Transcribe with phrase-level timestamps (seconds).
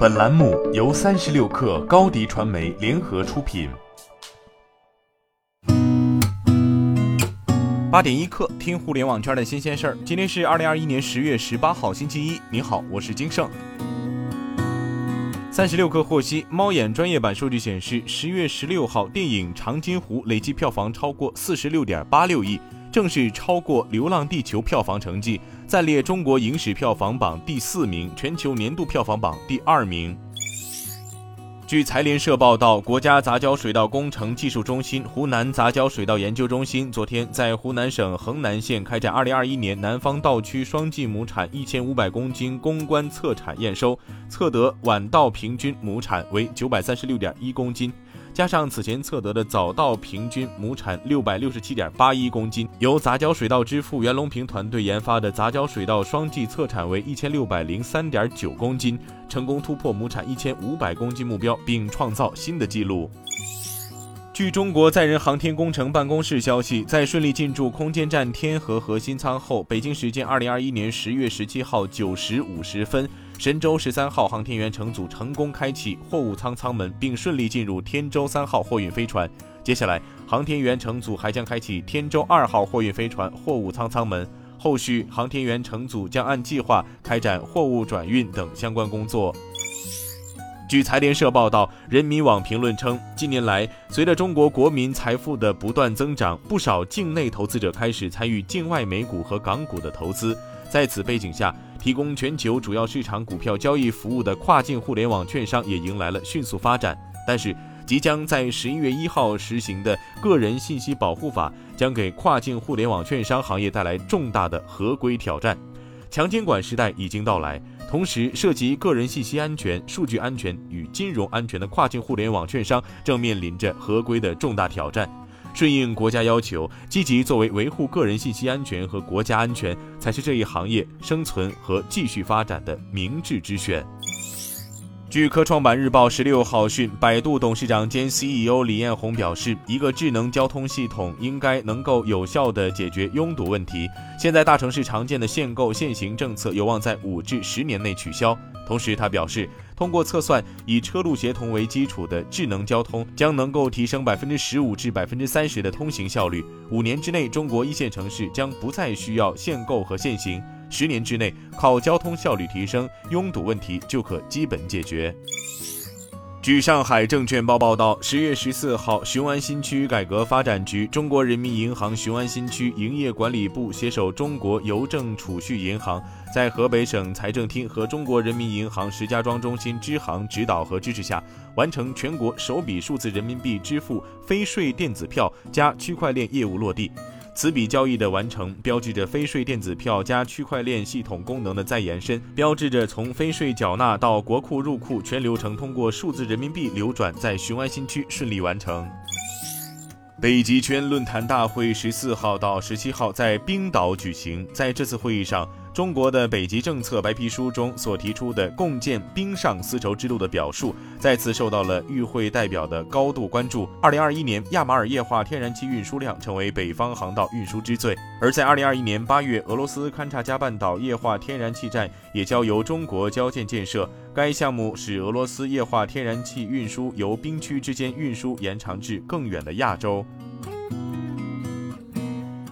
[0.00, 3.68] 本栏目由三十六氪高低传媒联合出品。
[7.92, 9.98] 八点一刻，听互联网圈的新鲜事儿。
[10.02, 12.40] 今天是二零二一年十月十八号，星期一。
[12.50, 13.46] 你好，我是金盛。
[15.50, 22.58] 三十六氪获悉，猫眼专业版数据显示，十月十六号电影《长津湖》累计票房超过四十六点八六亿。
[22.90, 25.40] 正式超过《流浪地球》票房成绩，
[25.70, 30.18] 暂列中国影史票房榜第四名，全球年度票房榜第二名。
[31.64, 43.96] 据财联社报道，国家杂交水稻工程技术中心、湖南杂交水稻研究中心昨天在湖南省衡南县开展2021年南方稻区双季亩产1500公斤公关测产验收，
[44.28, 47.92] 测得晚稻平均亩产为936.1公斤。
[48.32, 58.98] 加上此前测得的早稻平均亩产六百六十七点八一公斤，由杂交水稻之父袁隆平团队研发的杂交水稻双季测产为一千六百零三点九公斤，
[59.28, 63.10] 成功突破亩产一千五百公斤目标，并创造新的纪录。
[64.40, 73.06] 据中国载人航天工程办公室消息，在顺利进驻空间站天河核心舱后，北京时间二零二一年十月十七号九时五十分。
[73.38, 79.28] 神舟十三号航天员乘组成功开启货物舱舱门，并顺利进入天舟三号货运飞船。
[79.62, 84.26] 接下来，航天员乘组还将开启天舟二号货运飞船货物舱舱门。
[84.58, 89.36] 后续，航天员乘组将按计划开展货物转运等相关工作。
[90.70, 100.38] 据财联社报道，人民网评论称，近年来，随着中国国民财富的不断增长，不少境内投资者开始参与境外美股和港股的投资。
[100.70, 106.96] 在此背景下，提供全球主要市场股票交易服务的跨境互联网券商也迎来了迅速发展。
[107.26, 107.52] 但是，
[107.84, 115.58] 即将在十一月一号实行的个人信息保护法将给跨境互联网券商行业带来重大的合规挑战。
[116.12, 117.60] 强监管时代已经到来，
[117.90, 125.10] 同时涉及个人信息安全、数据安全与金融安全的跨境互联网券商正面临着合规的重大挑战。
[125.52, 133.84] 顺应国家要求，积极作为维护个人信息安全和国家安全，才是这一行业生存和继续发展的明智之选。
[135.10, 143.88] 据科创板日报十六号讯，百度董事长兼 CEO 李彦宏表示，一个智能交通系统应该能够有效地解决拥堵问题。
[144.16, 148.38] 现在大城市常见的限购限行政策有望在五至十年内取消。
[148.64, 156.44] 同时，他表示，通过测算以车路协同为基础的智能交通，将能够提升百分之十五至百分之三十的通行效率。
[156.70, 160.40] 五年之内，中国一线城市将不再需要限购和限行。
[160.70, 165.14] 十年之内，靠交通效率提升，拥堵问题就可基本解决。
[166.42, 176.02] 据上海证券报报道，十月十四号，雄安新区改革发展局、中国人民银行雄安新区营业管理部携手中国邮政储蓄银行，
[176.34, 181.22] 在河北省财政厅和中国人民银行石家庄中心支行指导和支持下，
[181.56, 186.90] 完成全国首笔数字人民币支付非税电子票加区块链业务落地。
[187.40, 198.86] 此笔交易的完成，标志着非税电子票加区块链系统功能的再延伸，标志着从非税缴纳到国库入库全流程通过数字人民币流转，在雄安新区顺利完成。
[200.20, 205.48] 北极圈论坛大会十四号到十七号在冰岛举行，在这次会议上。
[205.80, 213.66] 中国的北极政策白皮书中所提出的共建冰上丝绸之路的表述，再次受到了与会代表的高度关注。
[213.80, 217.96] 二零二一年，亚马尔液化天然气运输量成为北方航道运输之最。
[218.20, 223.88] 而在二零二一年八月，俄罗斯勘察加半岛液化天然气站也交由中国交建建设。
[224.12, 230.04] 该项目使俄罗斯液化天然气运输由冰区之间运输延长至更远的亚洲。